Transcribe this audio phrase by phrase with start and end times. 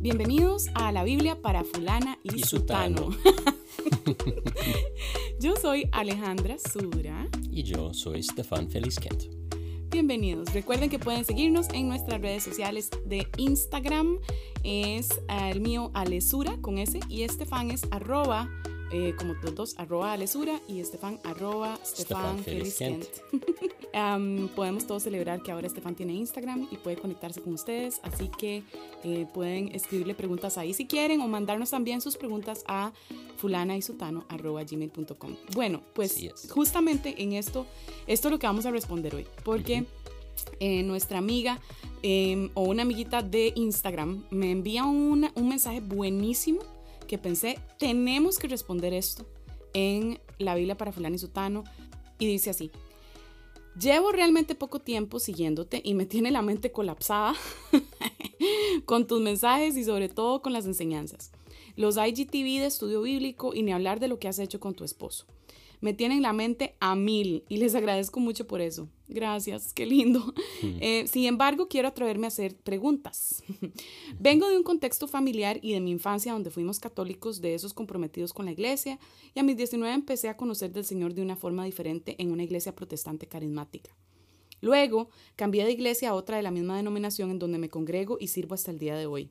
[0.00, 3.10] Bienvenidos a la Biblia para fulana y, Y sutano.
[5.40, 7.28] Yo soy Alejandra Sura.
[7.50, 9.24] Y yo soy Stefan Felizkent.
[9.90, 10.54] Bienvenidos.
[10.54, 14.16] Recuerden que pueden seguirnos en nuestras redes sociales de Instagram.
[14.64, 18.48] Es eh, el mío Alesura con S y Estefan es arroba,
[18.92, 22.42] eh, como los dos, arroba Alesura y Estefan arroba Stefan.
[24.54, 28.62] Podemos todos celebrar que ahora Estefan tiene Instagram y puede conectarse con ustedes, así que
[29.02, 32.92] eh, pueden escribirle preguntas ahí si quieren o mandarnos también sus preguntas a
[33.36, 35.36] fulana y gmail.com.
[35.54, 36.12] Bueno, pues
[36.50, 37.66] justamente en esto,
[38.06, 39.84] esto es lo que vamos a responder hoy, porque
[40.60, 41.58] eh, nuestra amiga
[42.02, 46.60] eh, o una amiguita de Instagram me envía una- un mensaje buenísimo
[47.08, 49.26] que pensé, tenemos que responder esto
[49.74, 51.64] en la Biblia para fulano y sutano
[52.20, 52.70] y dice así.
[53.78, 57.34] Llevo realmente poco tiempo siguiéndote y me tiene la mente colapsada
[58.84, 61.30] con tus mensajes y sobre todo con las enseñanzas.
[61.76, 64.84] Los IGTV de estudio bíblico y ni hablar de lo que has hecho con tu
[64.84, 65.26] esposo.
[65.80, 68.88] Me tienen la mente a mil y les agradezco mucho por eso.
[69.08, 70.34] Gracias, qué lindo.
[70.82, 73.42] Eh, sin embargo, quiero atreverme a hacer preguntas.
[74.18, 78.32] Vengo de un contexto familiar y de mi infancia donde fuimos católicos, de esos comprometidos
[78.32, 78.98] con la iglesia,
[79.34, 82.44] y a mis 19 empecé a conocer del Señor de una forma diferente en una
[82.44, 83.90] iglesia protestante carismática.
[84.60, 88.28] Luego cambié de iglesia a otra de la misma denominación en donde me congrego y
[88.28, 89.30] sirvo hasta el día de hoy.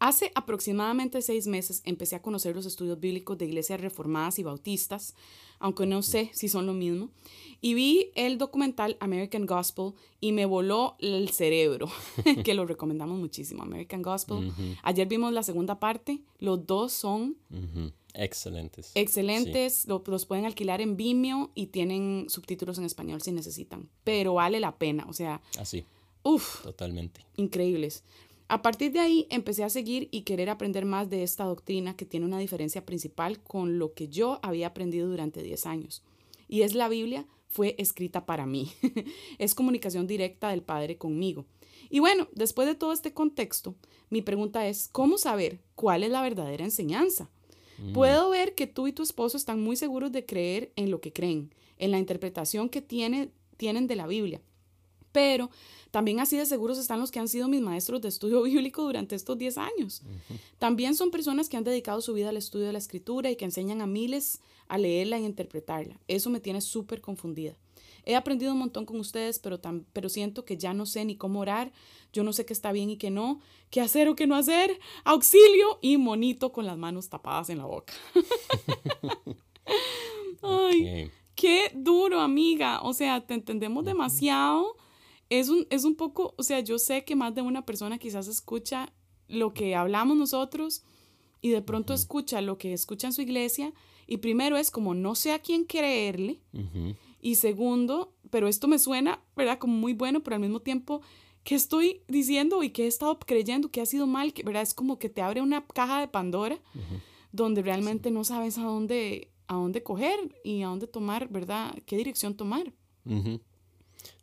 [0.00, 5.14] Hace aproximadamente seis meses empecé a conocer los estudios bíblicos de iglesias reformadas y bautistas,
[5.60, 7.10] aunque no sé si son lo mismo,
[7.62, 11.88] y vi el documental American Gospel y me voló el cerebro,
[12.44, 14.52] que lo recomendamos muchísimo, American Gospel.
[14.82, 17.36] Ayer vimos la segunda parte, los dos son.
[18.16, 18.92] Excelentes.
[18.94, 24.34] excelentes, lo- los pueden alquilar en Vimeo y tienen subtítulos en español si necesitan, pero
[24.34, 25.84] vale la pena, o sea, Sí, así,
[26.22, 27.22] uff, totalmente.
[27.36, 28.04] increíbles.
[28.54, 32.06] A partir de ahí empecé a seguir y querer aprender más de esta doctrina que
[32.06, 36.04] tiene una diferencia principal con lo que yo había aprendido durante 10 años.
[36.46, 38.70] Y es la Biblia fue escrita para mí.
[39.40, 41.46] es comunicación directa del Padre conmigo.
[41.90, 43.74] Y bueno, después de todo este contexto,
[44.08, 47.28] mi pregunta es, ¿cómo saber cuál es la verdadera enseñanza?
[47.92, 51.12] Puedo ver que tú y tu esposo están muy seguros de creer en lo que
[51.12, 54.40] creen, en la interpretación que tiene, tienen de la Biblia.
[55.14, 55.48] Pero
[55.92, 59.14] también así de seguros están los que han sido mis maestros de estudio bíblico durante
[59.14, 60.02] estos 10 años.
[60.58, 63.44] También son personas que han dedicado su vida al estudio de la escritura y que
[63.44, 66.00] enseñan a miles a leerla y interpretarla.
[66.08, 67.54] Eso me tiene súper confundida.
[68.06, 71.16] He aprendido un montón con ustedes, pero, tam- pero siento que ya no sé ni
[71.16, 71.72] cómo orar,
[72.12, 74.78] yo no sé qué está bien y qué no, qué hacer o qué no hacer,
[75.04, 77.94] auxilio y monito con las manos tapadas en la boca.
[80.42, 81.10] Ay.
[81.34, 82.80] Qué duro, amiga.
[82.82, 84.76] O sea, te entendemos demasiado.
[85.40, 88.28] Es un, es un poco, o sea, yo sé que más de una persona quizás
[88.28, 88.92] escucha
[89.26, 90.82] lo que hablamos nosotros
[91.40, 93.72] y de pronto escucha lo que escucha en su iglesia.
[94.06, 96.40] Y primero es como no sé a quién creerle.
[96.52, 96.94] Ujú.
[97.20, 99.58] Y segundo, pero esto me suena, ¿verdad?
[99.58, 101.00] Como muy bueno, pero al mismo tiempo,
[101.42, 104.32] ¿qué estoy diciendo y qué he estado creyendo que ha sido mal?
[104.32, 104.62] Que, ¿Verdad?
[104.62, 106.60] Es como que te abre una caja de Pandora
[107.32, 111.74] donde realmente no sabes a dónde, a dónde coger y a dónde tomar, ¿verdad?
[111.86, 112.72] ¿Qué dirección tomar?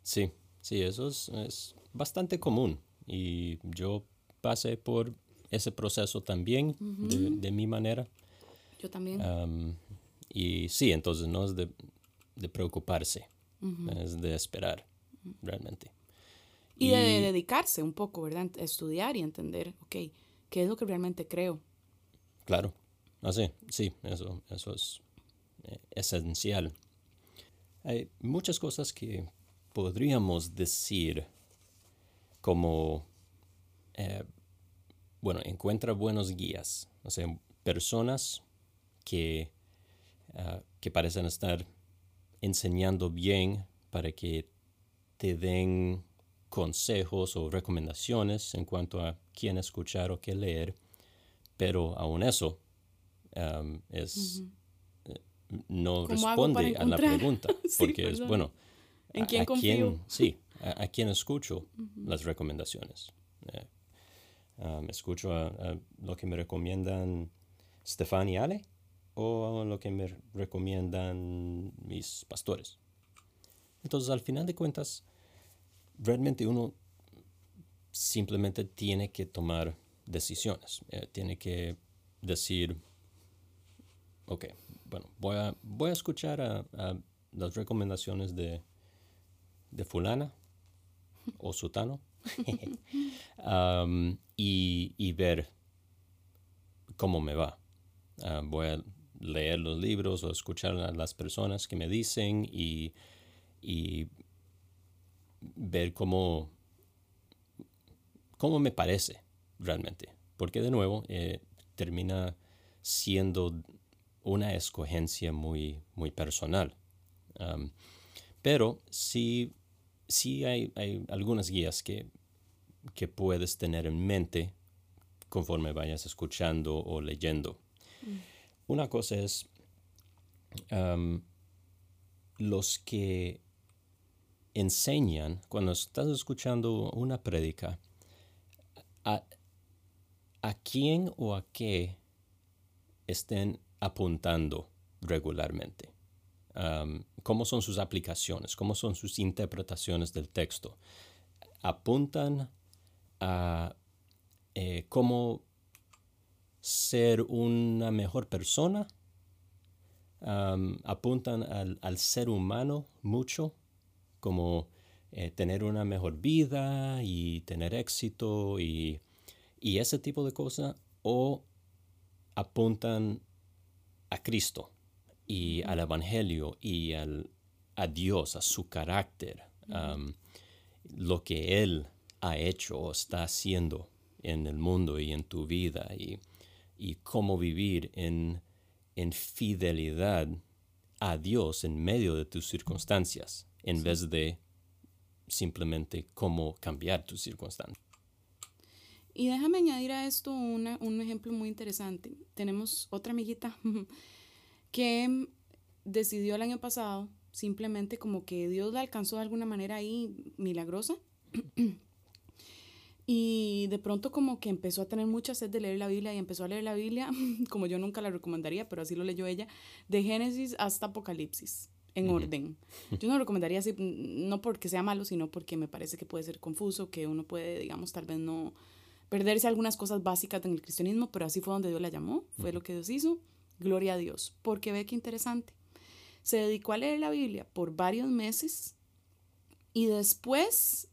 [0.02, 2.78] Sí, sí, eso es, es bastante común.
[3.06, 4.02] Y yo
[4.40, 5.12] pasé por
[5.50, 8.08] ese proceso también, de, de mi manera.
[8.78, 9.20] Yo también.
[9.20, 9.76] Am,
[10.32, 11.68] y sí, entonces no es de,
[12.36, 13.28] de preocuparse,
[14.00, 14.86] es de esperar,
[15.42, 15.90] realmente.
[16.78, 18.48] y de, de dedicarse un poco, ¿verdad?
[18.56, 19.96] Estudiar y entender, ok,
[20.48, 21.60] ¿qué es lo que realmente creo?
[22.46, 22.72] Claro,
[23.20, 25.00] así, sí, eso, eso es
[25.64, 26.72] eh, esencial.
[27.84, 29.24] Hay muchas cosas que
[29.72, 31.26] podríamos decir
[32.40, 33.04] como,
[33.94, 34.24] eh,
[35.20, 37.26] bueno, encuentra buenos guías, o sea,
[37.62, 38.42] personas
[39.04, 39.50] que,
[40.34, 41.64] ah, que parecen estar
[42.40, 44.48] enseñando bien para que
[45.16, 46.02] te den
[46.48, 50.74] consejos o recomendaciones en cuanto a quién escuchar o qué leer,
[51.56, 52.58] pero aún eso
[53.36, 54.42] um, es
[55.06, 55.20] eh,
[55.68, 58.28] no ¿Cómo hago para responde a la pregunta Sí, porque es ¿verdad?
[58.28, 58.52] bueno
[59.14, 59.98] ¿En a- quién a confío?
[60.06, 61.66] sí a, a quién escucho
[62.06, 63.12] las recomendaciones
[63.52, 63.66] Eh,
[64.58, 67.30] um, escucho a, a lo que me recomiendan
[67.84, 68.62] Stefan y Ale
[69.14, 72.78] o a lo que me recomiendan mis pastores
[73.82, 75.02] entonces al final de cuentas
[75.98, 76.72] realmente uno
[77.90, 79.74] simplemente tiene que tomar
[80.06, 80.80] decisiones.
[80.88, 81.76] eh, tiene que
[82.22, 82.76] decir,
[84.26, 84.46] ok,
[84.86, 86.96] bueno, voy a, voy a escuchar a, a
[87.32, 88.62] las recomendaciones de,
[89.72, 90.32] de fulana
[91.38, 92.00] o sutano
[93.38, 95.50] um, y, ver
[96.96, 97.58] cómo me va.
[98.22, 98.84] Ah, voy a
[99.18, 102.92] leer los libros o escuchar a las personas que me dicen y,
[105.40, 106.50] ver cómo,
[108.38, 109.22] cómo me parece
[109.58, 110.14] realmente.
[110.36, 111.40] Porque de nuevo eh,
[111.74, 112.36] termina
[112.82, 113.62] siendo
[114.22, 116.76] una escogencia muy, muy personal.
[117.38, 117.70] Um,
[118.42, 119.52] pero sí,
[120.08, 122.06] sí hay, hay, algunas guías que,
[122.94, 124.52] que puedes tener en mente
[125.28, 127.58] conforme vayas escuchando o leyendo.
[128.02, 128.16] Mm.
[128.66, 129.48] Una cosa es
[130.70, 131.22] um,
[132.38, 133.40] los que
[134.54, 137.78] enseñan, cuando estás escuchando una prédica,
[139.04, 139.24] a,
[140.42, 141.96] a quién o a qué
[143.06, 144.68] estén apuntando
[145.00, 145.90] regularmente.
[147.22, 148.56] ¿Cómo son sus aplicaciones?
[148.56, 150.76] ¿Cómo son sus interpretaciones del texto?
[151.62, 152.50] ¿Apuntan
[153.20, 153.76] a
[154.54, 155.42] eh, cómo
[156.60, 158.86] ser una mejor persona?
[160.20, 163.54] ¿Apuntan al, ser humano mucho?
[164.20, 164.68] Como
[165.10, 169.00] eh, tener una mejor vida y tener éxito y,
[169.60, 170.76] y ese tipo de cosas.
[171.02, 171.42] ¿O
[172.34, 173.20] apuntan
[174.10, 174.70] a Cristo
[175.26, 177.30] y al Evangelio y al,
[177.76, 179.42] a Dios, a su carácter,
[180.96, 181.86] lo que Él
[182.20, 183.88] ha hecho o está haciendo
[184.22, 186.18] en el mundo y en tu vida y,
[187.04, 188.42] cómo vivir en,
[188.96, 190.28] en, fidelidad
[190.98, 194.38] a Dios en medio de tus circunstancias, en vez de
[195.28, 197.78] simplemente cómo cambiar tus circunstancias.
[199.14, 202.16] Y déjame añadir a esto un ejemplo muy interesante.
[202.34, 203.56] Tenemos otra amiguita
[204.72, 205.28] que
[205.84, 210.94] decidió el año pasado simplemente como que Dios la alcanzó de alguna manera ahí milagrosa.
[213.06, 216.18] y de pronto como que empezó a tener mucha sed de leer la Biblia y
[216.18, 217.10] empezó a leer la Biblia,
[217.50, 219.48] como yo nunca la recomendaría, pero así lo leyó ella,
[219.88, 222.56] de Génesis hasta Apocalipsis, en orden.
[223.00, 226.24] Yo no lo recomendaría así, no porque sea malo, sino porque me parece que puede
[226.24, 228.52] ser confuso, que uno puede, digamos, tal vez no
[229.08, 232.52] perderse algunas cosas básicas en el cristianismo, pero así fue donde Dios la llamó, fue
[232.52, 233.18] lo que Dios hizo.
[233.58, 235.54] Gloria a Dios, porque ve que interesante.
[236.22, 238.76] Se dedicó a leer la Biblia por varios meses
[239.72, 240.88] y después,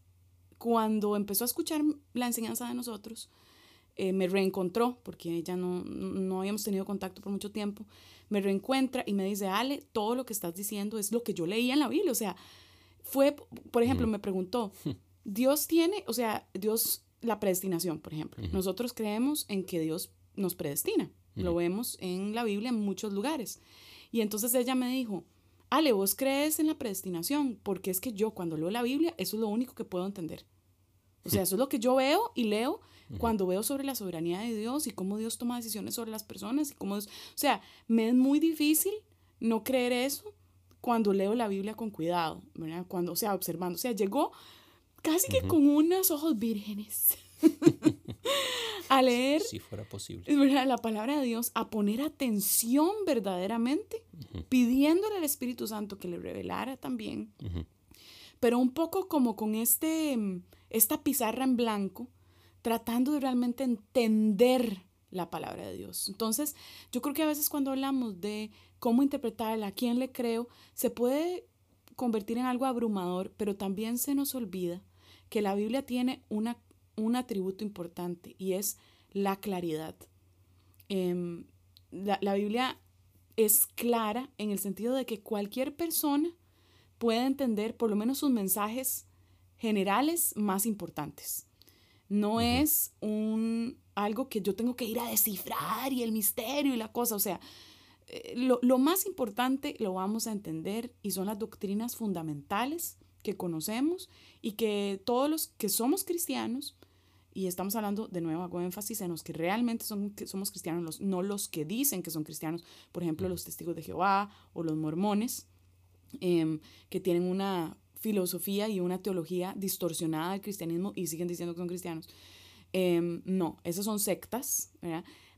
[0.58, 1.82] cuando empezó a escuchar
[2.14, 3.30] la enseñanza de nosotros,
[3.96, 7.86] eh, me reencontró, porque ya no, no habíamos tenido contacto por mucho tiempo,
[8.30, 11.46] me reencuentra y me dice, Ale, todo lo que estás diciendo es lo que yo
[11.46, 12.12] leía en la Biblia.
[12.12, 12.36] O sea,
[13.02, 13.36] fue,
[13.72, 14.72] por ejemplo, me preguntó,
[15.26, 18.42] Dios tiene, o sea, Dios la predestinación, por ejemplo.
[18.54, 21.12] Nosotros creemos en que Dios nos predestina.
[21.40, 23.60] Lo vemos en la Biblia en muchos lugares.
[24.12, 25.24] Y entonces ella me dijo,
[25.70, 29.36] Ale, vos crees en la predestinación, porque es que yo cuando leo la Biblia, eso
[29.36, 30.46] es lo único que puedo entender.
[31.24, 32.82] O sea, eso es lo que yo veo y leo
[33.18, 36.72] cuando veo sobre la soberanía de Dios y cómo Dios toma decisiones sobre las personas
[36.72, 37.02] y cómo o
[37.34, 38.94] sea, me es muy difícil
[39.40, 40.34] no creer eso
[40.80, 42.86] cuando leo la Biblia con cuidado, ¿verdad?
[42.88, 44.32] Cuando, o sea, observando, o sea, llegó
[45.02, 47.18] casi que con unos ojos vírgenes
[48.90, 50.34] a leer si fuera posible.
[50.66, 54.04] la palabra de Dios, a poner atención verdaderamente,
[54.50, 57.34] pidiéndole al Espíritu Santo que le revelara también,
[58.40, 60.18] pero un poco como con este,
[60.70, 62.08] esta pizarra en blanco,
[62.62, 66.08] tratando de realmente entender la palabra de Dios.
[66.10, 66.56] Entonces,
[66.92, 70.90] yo creo que a veces cuando hablamos de cómo interpretarla, a quién le creo, se
[70.90, 71.46] puede
[71.96, 74.82] convertir en algo abrumador, pero también se nos olvida
[75.30, 76.58] que la Biblia tiene una,
[77.00, 78.78] un atributo importante y es
[79.12, 79.96] la claridad.
[80.88, 81.46] Em,
[81.92, 82.80] la, la Biblia
[83.36, 86.30] es clara en el sentido de que cualquier persona
[86.98, 89.06] puede entender por lo menos sus mensajes
[89.58, 91.48] generales más importantes.
[92.10, 96.78] No es un algo que yo tengo que ir a descifrar y el misterio y
[96.78, 97.16] la cosa.
[97.16, 97.40] O sea,
[98.08, 103.36] eh, lo, lo, más importante lo vamos a entender y son las doctrinas fundamentales que
[103.36, 104.10] conocemos
[104.42, 106.76] y que todos los que somos cristianos,
[107.34, 110.84] y estamos hablando de nuevo, hago énfasis en los que realmente son, que somos cristianos,
[110.84, 114.64] los, no los que dicen que son cristianos, por ejemplo, los testigos de Jehová o
[114.64, 115.48] los mormones,
[116.22, 116.60] em,
[116.90, 121.68] que tienen una filosofía y una teología distorsionada del cristianismo y siguen diciendo que son
[121.68, 122.08] cristianos.
[122.74, 124.72] Em, no, esas son sectas,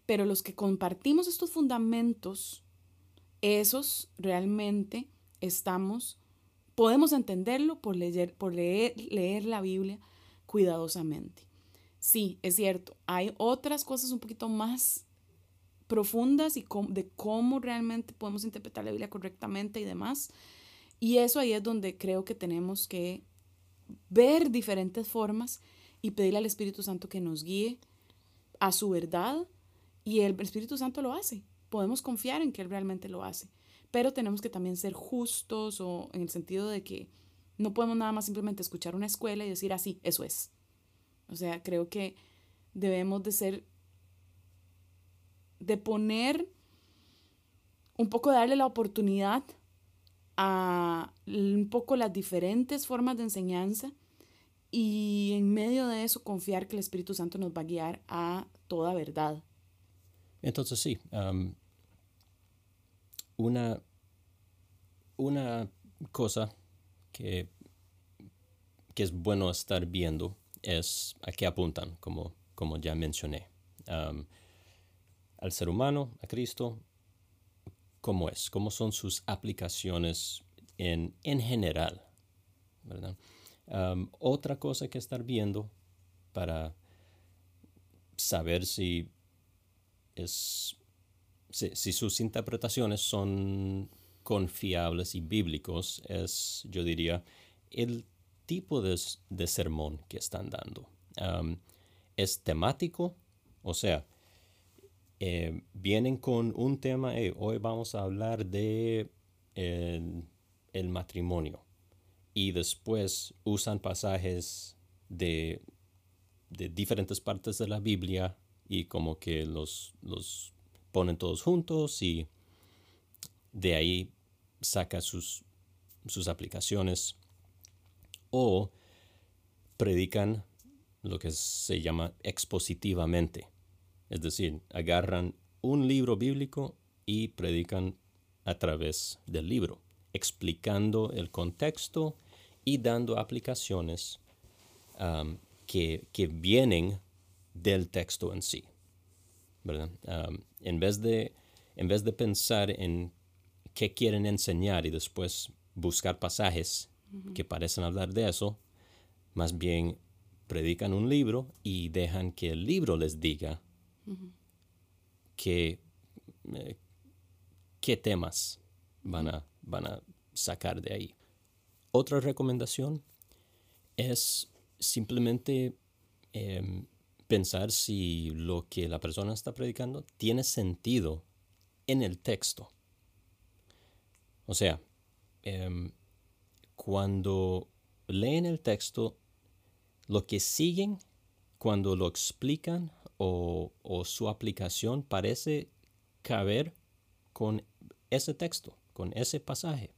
[0.06, 2.66] Pero los que compartimos estos fundamentos,
[3.42, 5.08] esos realmente
[5.40, 6.22] estamos
[6.76, 10.00] Podemos entenderlo por leer, por leer, leer la Biblia
[10.46, 11.44] cuidadosamente.
[12.02, 15.06] Sí, es cierto, hay otras cosas un poquito más
[15.86, 20.32] profundas y de cómo realmente podemos interpretar la Biblia correctamente y demás.
[21.00, 23.22] Y eso ahí es donde creo que tenemos que
[24.10, 25.62] ver diferentes formas
[26.02, 27.78] y pedirle al Espíritu Santo que nos guíe
[28.60, 29.48] a su verdad
[30.04, 31.44] y el Espíritu Santo lo hace.
[31.70, 33.52] Podemos confiar en que Él realmente lo hace,
[33.92, 37.10] pero tenemos que también ser justos o en el sentido de que
[37.60, 40.50] no podemos nada más simplemente escuchar una escuela y decir así, eso es.
[41.32, 42.16] O sea, creo que
[42.74, 43.64] debemos de ser,
[45.60, 46.48] de poner
[47.98, 49.44] un poco, darle la oportunidad
[50.38, 53.92] a un poco las diferentes formas de enseñanza
[54.72, 58.48] y en medio de eso confiar que el Espíritu Santo nos va a guiar a
[58.68, 59.44] toda verdad.
[60.42, 61.00] Entonces sí,
[63.38, 63.82] una,
[65.18, 65.70] una
[66.12, 66.56] cosa
[67.12, 67.50] que,
[68.96, 73.48] que, es bueno estar viendo es a qué apuntan, como, como ya mencioné.
[73.88, 76.80] al ser humano, a Cristo,
[78.00, 80.44] cómo es, cómo son sus aplicaciones
[80.78, 82.02] en, en general.
[84.20, 85.70] otra cosa que estar viendo
[86.34, 86.74] para
[88.18, 89.10] saber si,
[90.16, 90.76] es,
[91.50, 93.90] si, sus interpretaciones son
[94.24, 97.24] confiables y bíblicos es, yo diría,
[97.72, 98.06] el
[98.46, 98.98] tipo de,
[99.48, 100.90] sermón que están dando.
[102.18, 103.16] es temático,
[103.64, 104.06] o sea,
[105.20, 109.10] eh, vienen con un tema, hoy vamos a hablar de
[110.74, 111.64] el matrimonio
[112.34, 114.78] y después usan pasajes
[115.10, 115.62] de,
[116.50, 120.54] diferentes partes de la Biblia y como que los, los
[120.92, 122.28] ponen todos juntos y
[123.52, 124.12] de ahí
[124.62, 125.44] saca sus,
[126.06, 127.18] sus aplicaciones
[128.32, 128.72] o
[129.78, 130.44] predican
[131.04, 133.48] lo que se llama expositivamente.
[134.10, 137.96] Es decir, agarran un libro bíblico y predican
[138.44, 139.80] a través del libro
[140.14, 142.16] explicando el contexto
[142.64, 144.20] y dando aplicaciones
[145.00, 147.00] um, que, vienen
[147.54, 148.64] del texto en sí.
[149.64, 151.34] Um, en, vez de,
[151.76, 153.12] en vez de pensar en
[153.74, 156.90] qué quieren enseñar y después buscar pasajes
[157.34, 158.60] que parecen hablar de eso,
[159.34, 159.98] más bien
[160.48, 163.62] predican un libro y dejan que el libro les diga
[165.36, 165.80] qué,
[166.54, 166.78] eh,
[167.80, 168.60] qué temas
[169.04, 170.02] van a van a
[170.34, 171.16] sacar de ahí.
[171.92, 173.04] Otra recomendación
[173.98, 175.76] es simplemente
[176.34, 176.86] em,
[177.28, 181.24] pensar si lo que la persona está predicando tiene sentido
[181.88, 182.70] en el texto.
[184.46, 184.82] O sea,
[185.44, 185.92] em,
[186.84, 187.68] cuando
[188.08, 189.18] leen el texto,
[190.08, 190.98] lo que siguen,
[191.58, 195.70] cuando lo explican o, o su aplicación parece
[196.22, 196.74] caber
[197.34, 197.64] con
[198.10, 199.90] ese texto con ese pasaje.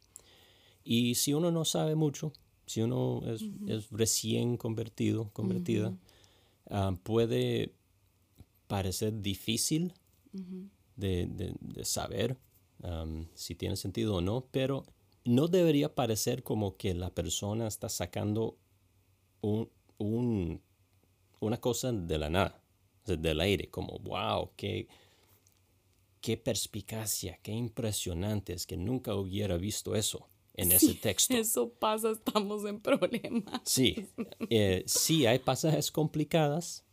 [0.84, 2.34] Y si uno no sabe mucho,
[2.66, 3.22] si uno
[3.68, 5.94] es, recién convertido, convertida,
[6.70, 7.74] ah, puede
[8.68, 9.94] parecer difícil
[10.96, 12.38] de, saber
[13.34, 14.86] si tiene sentido o no, pero
[15.26, 18.58] no debería parecer como que la persona está sacando
[19.42, 20.62] un,
[21.40, 22.62] una cosa de la nada,
[23.06, 24.88] del aire, como, wow, qué
[26.24, 31.36] qué perspicacia, qué impresionante, es que nunca hubiera visto eso en ese texto.
[31.36, 33.62] Eso pasa, estamos en problemas.
[33.66, 34.08] Sí,
[34.50, 36.86] eh, sí hay pasajes complicadas,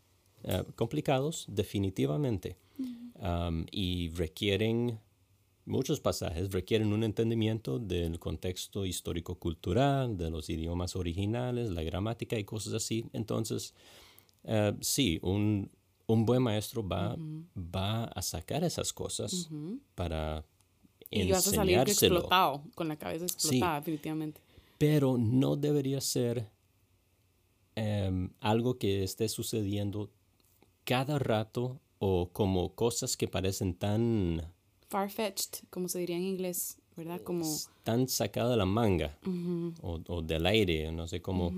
[0.43, 2.57] eh, complicados, definitivamente,
[3.71, 4.99] y requieren,
[5.65, 12.45] muchos pasajes requieren un entendimiento del contexto histórico-cultural, de los idiomas originales, la gramática y
[12.45, 13.07] cosas así.
[13.13, 13.75] Entonces,
[14.45, 15.71] eh, sí, un,
[16.07, 17.17] un buen maestro va,
[17.57, 19.49] va a sacar esas cosas
[19.95, 20.45] para
[21.11, 24.41] y vas a salir explotado, con la cabeza explotada, definitivamente.
[24.79, 26.49] Pero no debería ser
[27.75, 30.11] em, algo que esté sucediendo
[30.85, 34.53] cada rato o como cosas que parecen tan...
[34.91, 37.23] Far-fetched, como se diría en inglés, ¿verdad?
[37.23, 37.47] Como...
[37.83, 39.19] Tan sacado de la manga
[39.81, 41.53] o, del aire, no sé cómo,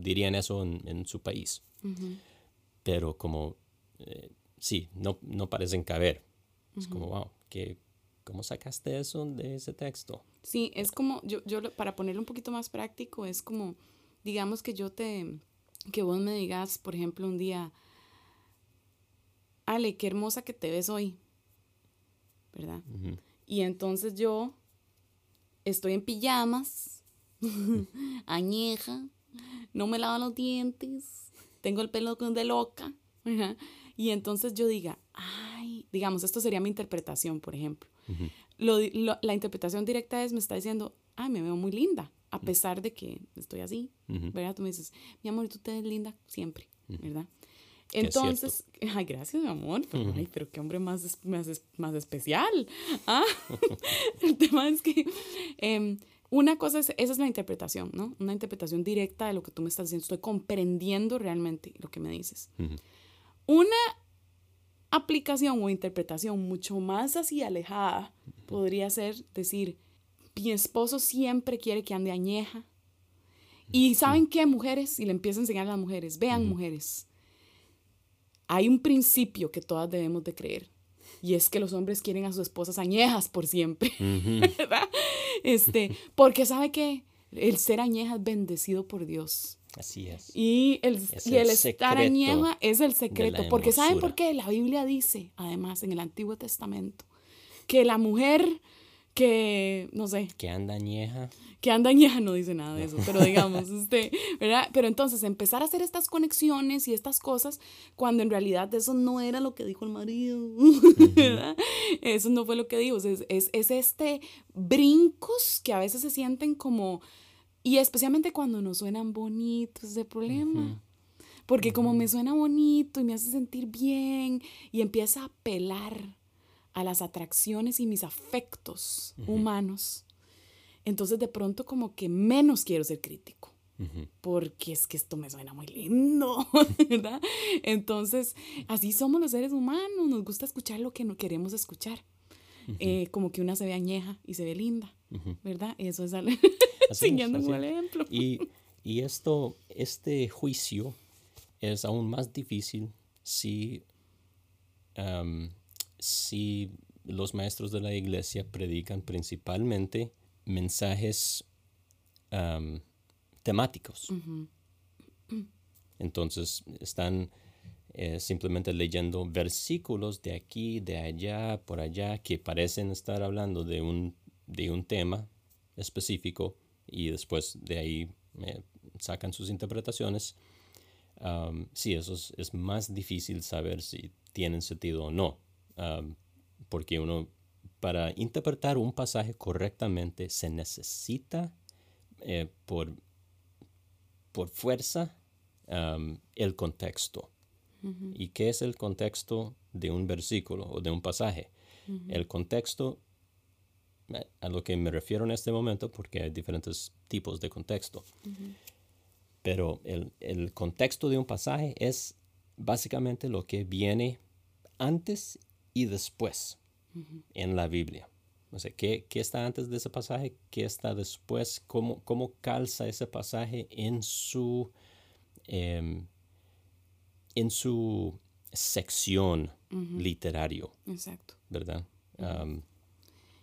[0.00, 1.62] dirían eso en, en su país
[2.82, 3.56] pero como,
[3.98, 6.24] eh, sí, no, no parecen caber.
[6.76, 7.78] Es como, wow, ¿qué,
[8.24, 10.22] ¿cómo sacaste eso de ese texto?
[10.42, 13.74] Sí, es como, yo, yo para ponerlo un poquito más práctico, es como,
[14.24, 15.38] digamos que yo te,
[15.92, 17.72] que vos me digas, por ejemplo, un día,
[19.66, 21.16] Ale, qué hermosa que te ves hoy,
[22.52, 22.82] ¿verdad?
[23.46, 24.54] Y entonces yo
[25.64, 27.04] estoy en pijamas,
[28.26, 29.08] añeja,
[29.72, 32.92] no me lavo los dientes, tengo el pelo de loca,
[33.96, 37.88] y entonces yo diga, ay, digamos, esto sería mi interpretación, por ejemplo.
[38.58, 42.92] la interpretación directa es, me está diciendo, ay, me veo muy linda, a pesar de
[42.92, 44.54] que estoy así, ¿verdad?
[44.54, 44.92] Tú me dices,
[45.22, 47.26] mi amor, tú te ves linda siempre, ¿verdad?
[47.92, 49.82] Entonces, ay, gracias, mi amor.
[49.90, 52.66] Pero, ay, pero qué hombre más, más, más especial.
[53.06, 53.24] ¿ah?
[54.22, 55.06] el tema es que
[55.58, 55.98] em,
[56.30, 58.14] una cosa es, esa es la interpretación, ¿no?
[58.20, 60.02] Una interpretación directa de lo que tú me estás diciendo.
[60.02, 62.50] Estoy comprendiendo realmente lo que me dices.
[63.46, 63.76] Una
[64.90, 68.12] aplicación o interpretación mucho más así alejada
[68.46, 69.78] podría ser decir,
[70.36, 72.64] mi esposo siempre quiere que ande añeja.
[73.72, 74.98] Y ¿saben qué, mujeres?
[74.98, 76.18] Y le empiezo a enseñar a las mujeres.
[76.18, 77.06] Vean, mujeres.
[78.52, 80.68] Hay un principio que todas debemos de creer.
[81.22, 83.92] Y es que los hombres quieren a sus esposas añejas por siempre.
[84.58, 84.88] ¿Verdad?
[85.44, 89.58] Este, porque sabe que el ser añeja es bendecido por Dios.
[89.78, 90.34] Así es.
[90.34, 93.44] Y el, y el, estar añeja es el secreto.
[93.48, 94.34] Porque ¿saben por qué?
[94.34, 97.04] La Biblia dice, además, en el Antiguo Testamento,
[97.68, 98.60] que la mujer
[99.14, 100.28] que, no sé.
[100.36, 101.30] Que anda añeja.
[101.60, 104.68] Que anda añeja no dice nada de eso, pero digamos, este, ¿verdad?
[104.72, 107.60] Pero entonces empezar a hacer estas conexiones y estas cosas
[107.96, 110.40] cuando en realidad eso no era lo que dijo el marido,
[111.14, 111.56] ¿verdad?
[112.00, 114.20] Eso no fue lo que dijo, es, es, es este
[114.54, 117.00] brincos que a veces se sienten como,
[117.62, 120.80] y especialmente cuando no suenan bonitos de problema.
[121.46, 124.40] Porque como me suena bonito y me hace sentir bien
[124.70, 126.19] y empieza a pelar
[126.72, 130.04] a las atracciones y mis afectos humanos,
[130.84, 133.50] entonces de pronto como que menos quiero ser crítico.
[134.20, 136.46] Porque es que esto me suena muy lindo,
[136.90, 137.18] ¿verdad?
[137.62, 138.36] Entonces,
[138.68, 142.04] así somos los seres humanos, nos gusta escuchar lo que no queremos escuchar.
[142.78, 144.94] Eh, como que una se ve añeja y se ve linda,
[145.42, 145.74] ¿verdad?
[145.78, 146.30] Eso es algo,
[146.92, 148.04] siguiendo un ejemplo.
[148.10, 148.48] Y,
[148.84, 150.94] y, esto, este juicio
[151.62, 152.90] es aún más difícil
[153.22, 153.82] si
[156.00, 156.70] si
[157.04, 160.12] los maestros de la iglesia predican principalmente
[160.44, 161.44] mensajes
[163.42, 164.08] temáticos.
[165.98, 167.30] Entonces están
[167.92, 173.80] eh, simplemente leyendo versículos de aquí, de allá, por allá, que parecen estar hablando de
[173.80, 174.14] un,
[174.46, 175.28] de un tema
[175.76, 176.54] específico
[176.86, 178.08] y después de ahí
[178.38, 178.62] eh,
[179.00, 180.36] sacan sus interpretaciones.
[181.72, 185.38] sí, eso es más difícil saber si tienen sentido o no
[186.68, 187.28] porque uno,
[187.80, 191.52] para interpretar un pasaje correctamente, se necesita
[192.20, 192.94] eh, por,
[194.32, 195.16] por fuerza
[196.34, 197.30] el contexto.
[198.14, 201.48] ¿Y qué es el contexto de un versículo o de un pasaje?
[202.08, 202.98] El contexto,
[204.40, 208.04] a lo que me refiero en este momento, porque hay diferentes tipos de contexto,
[209.42, 212.16] pero el, el contexto de un pasaje es
[212.56, 214.18] básicamente lo que viene
[214.78, 215.38] antes
[215.80, 216.58] y después
[217.34, 218.08] en la Biblia.
[218.52, 220.34] O sea, ¿qué, ¿qué, está antes de ese pasaje?
[220.50, 221.62] ¿Qué está después?
[221.66, 224.72] ¿Cómo, cómo calza ese pasaje en su,
[225.46, 226.06] em,
[227.36, 228.18] en su
[228.52, 230.74] sección literario?
[230.86, 231.34] Exacto.
[231.48, 231.84] ¿Verdad?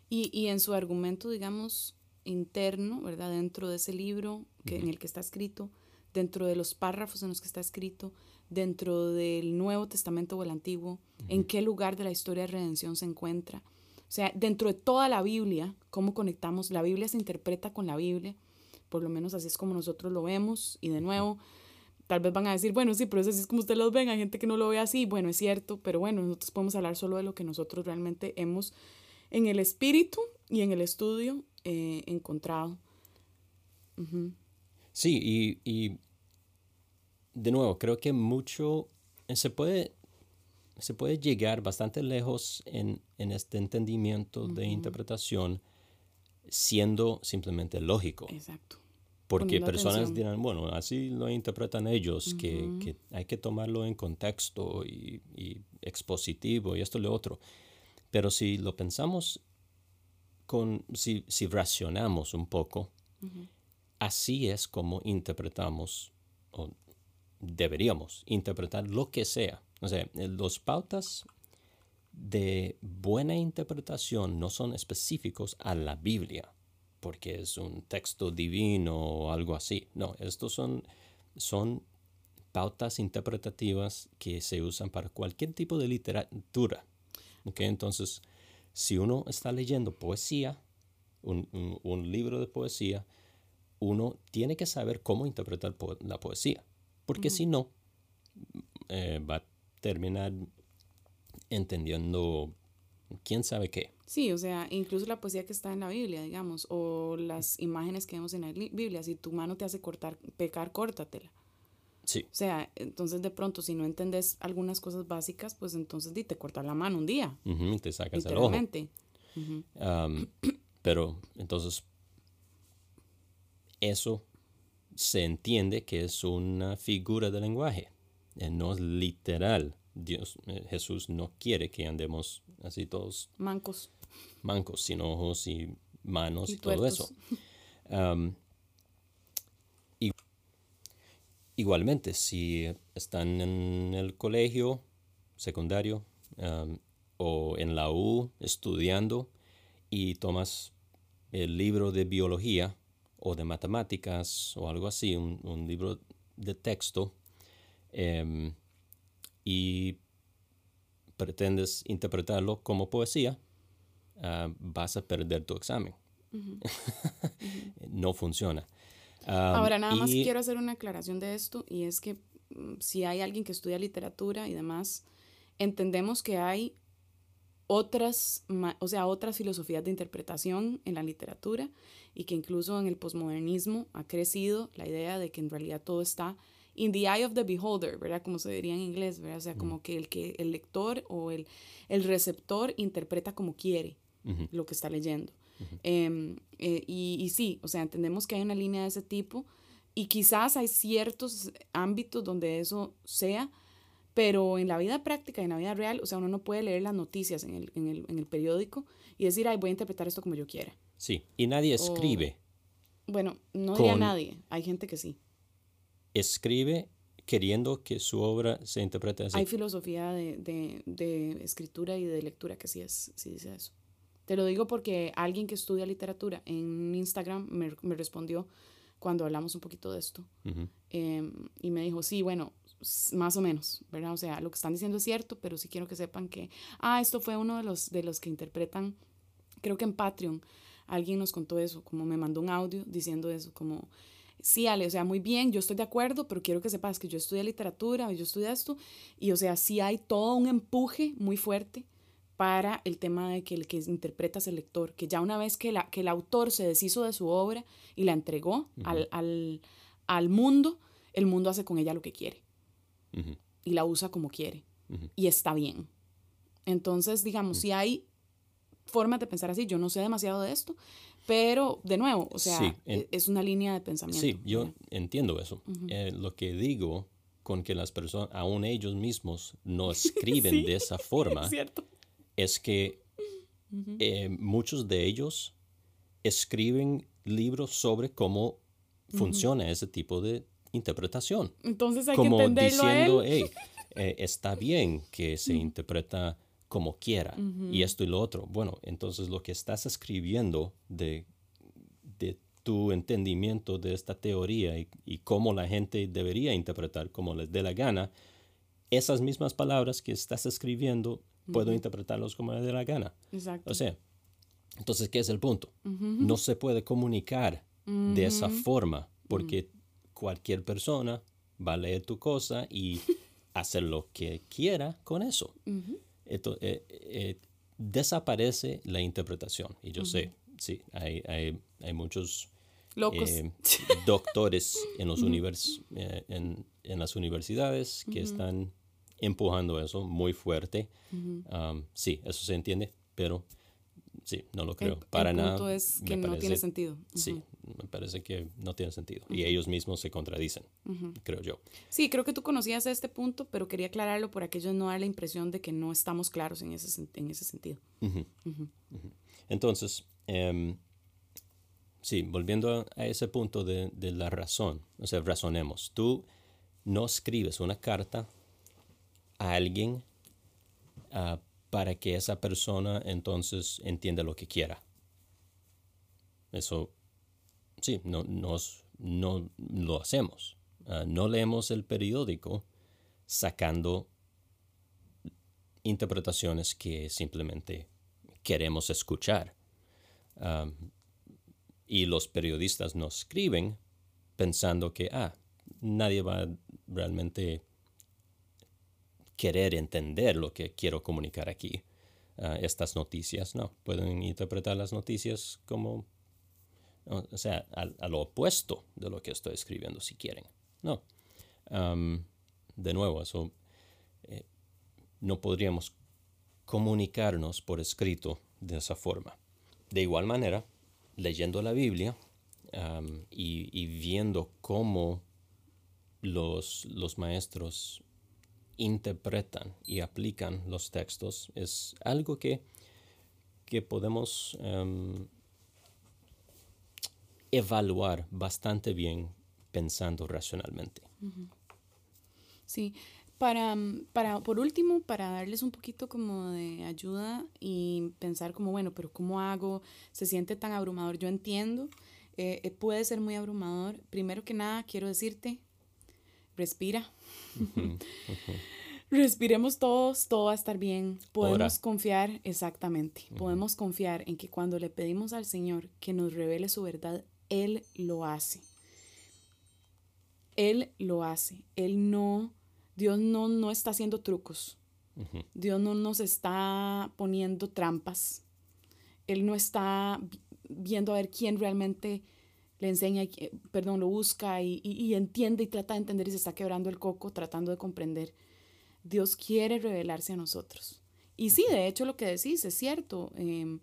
[0.10, 1.95] y, y, en su argumento, digamos,
[2.26, 3.32] interno, ¿verdad?
[3.32, 5.71] Dentro de ese libro que, en el que está escrito,
[6.17, 8.12] dentro de los párrafos en los que está escrito,
[8.49, 12.95] dentro del Nuevo Testamento o el Antiguo, en qué lugar de la historia de redención
[12.95, 13.62] se encuentra.
[13.99, 17.95] O sea, dentro de toda la Biblia, cómo conectamos, la Biblia se interpreta con la
[17.95, 18.36] Biblia,
[18.89, 21.38] por lo menos así es como nosotros lo vemos, y de nuevo,
[22.08, 24.10] tal vez van a decir, bueno, sí, pero eso así es como ustedes lo ven,
[24.10, 26.95] hay gente que no lo ve así, bueno, es cierto, pero bueno, nosotros podemos hablar
[26.95, 28.73] solo de lo que nosotros realmente hemos
[29.30, 32.77] en el espíritu y en el estudio eh, encontrado.
[34.93, 35.97] Sí, y, y
[37.38, 38.89] de nuevo, creo que mucho
[39.28, 39.93] eh, se puede,
[40.80, 45.62] se puede llegar bastante lejos en, este entendimiento de interpretación
[46.50, 48.26] siendo simplemente lógico.
[48.30, 48.78] Exacto.
[49.28, 55.21] Porque personas dirán, bueno, así lo interpretan ellos, que, hay que tomarlo en contexto y,
[55.82, 57.39] expositivo y esto y lo otro.
[58.10, 59.41] Pero si lo pensamos
[60.45, 62.89] con, si, si racionamos un poco,
[64.00, 66.13] así es como interpretamos
[67.39, 69.62] deberíamos interpretar lo que sea.
[69.82, 71.26] O sea, los pautas
[72.12, 76.52] de buena interpretación no son específicos a la Biblia,
[77.00, 79.88] porque es un texto divino o algo así.
[79.93, 80.84] No, estos son,
[81.36, 81.84] son
[82.52, 86.86] pautas interpretativas que se usan para cualquier tipo de literatura.
[87.43, 87.67] ¿Okay?
[87.67, 88.23] Entonces,
[88.73, 90.60] si uno está leyendo poesía,
[91.21, 91.47] un,
[91.84, 93.06] un libro de poesía,
[93.80, 96.63] uno tiene que saber cómo interpretar la poesía
[97.08, 97.70] porque si no,
[98.89, 99.43] eh, va a
[99.80, 100.34] terminar
[101.50, 102.54] entendiendo
[103.24, 103.93] quién sabe qué.
[104.06, 108.06] Sí, o sea, incluso la poesía que está en la Biblia, digamos, o las imágenes
[108.06, 111.32] que vemos en la Biblia, si tu mano te hace cortar, pecar, córtatela.
[112.04, 112.24] Sí.
[112.24, 116.38] O sea, entonces de pronto si no entendés algunas cosas básicas, pues entonces di, te
[116.38, 117.38] cortas la mano un día.
[117.46, 118.52] Ujú, te sacas el ojo.
[119.80, 120.28] Am,
[120.82, 121.84] pero entonces
[123.80, 124.24] eso
[124.97, 127.91] se entiende que es una figura de lenguaje,
[128.36, 129.75] eh, no es literal.
[129.95, 133.91] Dios, eh, Jesús no quiere que andemos así todos Mancos.
[134.41, 135.69] mancos, sin ojos y
[136.03, 137.10] manos y, Y todo eso.
[139.99, 140.12] Y-
[141.55, 144.81] igualmente, si están en el colegio
[145.36, 146.05] secundario
[147.17, 149.29] o en la U estudiando
[149.89, 150.73] y tomas
[151.31, 152.75] el libro de biología
[153.19, 155.99] o de matemáticas o algo así, un, un libro
[156.36, 157.13] de texto,
[157.91, 158.53] em,
[159.43, 159.97] y
[161.17, 163.39] pretendes interpretarlo como poesía,
[164.21, 165.93] ah, vas a perder tu examen.
[167.89, 168.65] no funciona.
[169.25, 172.15] Am, Ahora, nada más y- quiero hacer una aclaración de esto y es que
[172.49, 175.03] mm, si hay alguien que estudia literatura y demás,
[175.60, 176.75] entendemos que hay
[177.67, 178.45] otras,
[178.80, 181.69] o sea, otras filosofías de interpretación en la literatura
[182.15, 186.01] y que incluso en el posmodernismo ha crecido la idea de que en realidad todo
[186.01, 186.38] está
[186.75, 188.21] in the eye of the beholder, ¿verdad?
[188.21, 189.38] Como se diría en inglés, ¿verdad?
[189.38, 191.45] O sea, como que el, que el lector o el,
[191.89, 194.47] el receptor interpreta como quiere Ujú.
[194.51, 195.34] lo que está leyendo.
[195.82, 199.45] Em, eh, y, y sí, o sea, entendemos que hay una línea de ese tipo
[199.95, 203.49] y quizás hay ciertos ámbitos donde eso sea,
[204.17, 206.82] pero en la vida práctica, en la vida real, o sea, uno no puede leer
[206.82, 208.84] las noticias en el, en el, en el periódico
[209.15, 210.75] y decir, ay, voy a interpretar esto como yo quiera.
[210.97, 212.36] Sí, y nadie escribe.
[213.06, 215.19] Bueno, no diría Con- nadie, hay gente que sí.
[216.15, 216.89] Escribe
[217.27, 219.38] queriendo que su obra se interprete así.
[219.38, 223.73] Hay filosofía de, de, de escritura y de lectura que sí, es, sí dice eso.
[224.25, 228.47] Te lo digo porque alguien que estudia literatura en Instagram me, me respondió
[228.97, 230.25] cuando hablamos un poquito de esto.
[230.43, 230.67] Ujú.
[230.89, 232.51] eh, y me dijo, sí, bueno,
[233.13, 234.13] más o menos, ¿verdad?
[234.13, 237.02] O sea, lo que están diciendo es cierto, pero sí quiero que sepan que, ah,
[237.02, 238.96] esto fue uno de los, de los que interpretan,
[239.62, 240.42] creo que en Patreon,
[240.86, 243.88] alguien nos contó eso, como me mandó un audio diciendo eso, como,
[244.42, 247.08] sí, Ale, o sea, muy bien, yo estoy de acuerdo, pero quiero que sepas que
[247.08, 248.78] yo estudié literatura, yo estudié esto,
[249.20, 251.84] y o sea, sí hay todo un empuje muy fuerte
[252.38, 255.58] para el tema de que el que interpreta es el lector, que ya una vez
[255.58, 259.62] que, la, que el autor se deshizo de su obra y la entregó al, al,
[260.06, 260.78] al mundo,
[261.13, 262.46] el mundo hace con ella lo que quiere
[263.63, 264.63] Y la usa como quiere.
[265.15, 265.88] Y está bien.
[266.65, 268.06] Entonces, digamos, si hay
[268.86, 270.76] formas de pensar así, yo no sé demasiado de esto,
[271.26, 274.22] pero de nuevo, o sea, Sí, en- e- es una línea de pensamiento.
[274.26, 274.76] Sí, yo ¿verdad?
[274.91, 275.62] entiendo eso.
[275.89, 277.10] Eh, lo que digo
[277.43, 281.84] con que las personas, aún ellos mismos, no escriben Sí, de esa forma, Es cierto.
[282.38, 283.02] es que
[284.00, 285.54] eh, muchos de ellos
[286.24, 288.60] escriben libros sobre cómo
[289.10, 291.51] funciona ese tipo de interpretación.
[291.63, 293.30] Entonces hay como que entenderlo a diciendo, él.
[293.32, 293.51] hey,
[293.95, 297.36] eh, está bien que se interpreta como quiera
[297.71, 298.45] y esto y lo otro.
[298.47, 301.25] Bueno, entonces lo que estás escribiendo de,
[302.19, 307.51] de tu entendimiento de esta teoría y, y cómo la gente debería interpretar como les
[307.51, 308.12] dé la gana,
[308.91, 313.13] esas mismas palabras que estás escribiendo, puedo interpretarlos como les dé la gana.
[313.32, 313.71] Exacto.
[313.71, 313.97] O sea,
[314.77, 315.73] entonces, ¿qué es el punto?
[315.84, 319.69] No se puede comunicar de esa forma porque
[320.19, 321.21] cualquier persona
[321.65, 322.99] va a leer tu cosa y
[323.53, 325.53] hacer lo que quiera con eso.
[326.25, 327.39] Esto, eh, eh,
[327.77, 329.75] desaparece la interpretación.
[329.84, 332.49] Y yo sé, sí, hay, hay, hay muchos
[332.95, 333.30] Locos.
[333.30, 333.51] eh,
[334.06, 338.71] doctores en, los univers- en, en las universidades que están
[339.19, 340.89] empujando eso muy fuerte.
[341.12, 343.43] Um, sí, eso se entiende, pero
[344.28, 344.96] sí, no lo creo.
[344.96, 345.52] el, Para el nada.
[345.56, 346.98] punto es que no tiene sentido.
[347.16, 349.26] Sí, me parece que no tiene sentido.
[349.30, 350.63] Y ellos mismos se contradicen,
[351.24, 351.62] creo yo.
[351.88, 355.06] Sí, creo que tú conocías este punto, pero quería aclararlo por aquello no dar la
[355.06, 357.78] impresión de que no estamos claros en ese, en ese sentido.
[359.48, 360.76] Entonces, em,
[362.02, 365.92] sí, volviendo a, a ese punto de, de la razón, o sea, razonemos.
[365.94, 366.26] Tú
[366.84, 368.28] no escribes una carta
[369.40, 370.04] a alguien
[371.12, 374.80] ah, para que esa persona entonces entienda lo que quiera.
[376.51, 376.91] Eso,
[377.82, 380.58] sí, no, no lo hacemos.
[380.86, 382.65] Ah, no leemos el periódico
[383.25, 384.08] sacando
[385.84, 387.88] interpretaciones que simplemente
[388.43, 389.56] queremos escuchar.
[391.86, 393.77] Y los periodistas nos escriben
[394.36, 395.36] pensando que, ah,
[395.82, 396.47] nadie va
[396.88, 397.63] realmente
[399.38, 401.84] querer entender lo que quiero comunicar aquí.
[402.38, 403.56] ah, estas noticias.
[403.56, 406.06] No, pueden interpretar las noticias como,
[407.06, 410.45] o sea, a, lo opuesto de lo que estoy escribiendo, si quieren.
[410.82, 411.02] No.
[412.76, 413.52] de nuevo, eso
[414.28, 414.43] eh,
[415.19, 415.93] no podríamos
[416.65, 419.38] comunicarnos por escrito de esa forma.
[419.89, 420.65] De igual manera,
[421.15, 422.15] leyendo la Biblia
[423.32, 425.21] y, viendo cómo
[426.21, 428.04] los, los maestros
[428.78, 432.62] interpretan y aplican los textos es algo que,
[433.66, 434.58] que podemos
[437.52, 439.30] evaluar bastante bien
[439.72, 441.02] pensando racionalmente.
[442.66, 442.94] Sí,
[443.38, 448.72] para, mm, para, por último, para darles un poquito como de ayuda y pensar como,
[448.72, 449.82] bueno, pero ¿cómo hago?
[450.12, 451.18] Se siente tan abrumador.
[451.18, 451.90] Yo entiendo,
[452.36, 454.00] eh, eh, puede ser muy abrumador.
[454.10, 455.60] Primero que nada, quiero decirte,
[456.58, 457.10] respira.
[459.10, 461.20] Respiremos todos, todo va a estar bien.
[461.32, 466.67] Podemos confiar, exactamente, podemos confiar en que cuando le pedimos al Señor que nos revele
[466.67, 468.60] su verdad, Él lo hace.
[470.58, 471.63] Él lo hace.
[471.76, 472.52] Él no
[472.98, 474.78] Dios no, no está haciendo trucos.
[475.54, 478.43] Dios no nos está poniendo trampas.
[479.28, 480.20] Él no está
[480.67, 482.24] viendo a ver quién realmente
[482.80, 483.24] le enseña,
[483.72, 487.32] perdón, lo busca y, entiende y trata de entender y se está quebrando el coco
[487.32, 488.34] tratando de comprender.
[489.04, 491.02] Dios quiere revelarse a nosotros.
[491.36, 493.32] Y sí, de hecho lo que decís es cierto.
[493.36, 493.80] Em,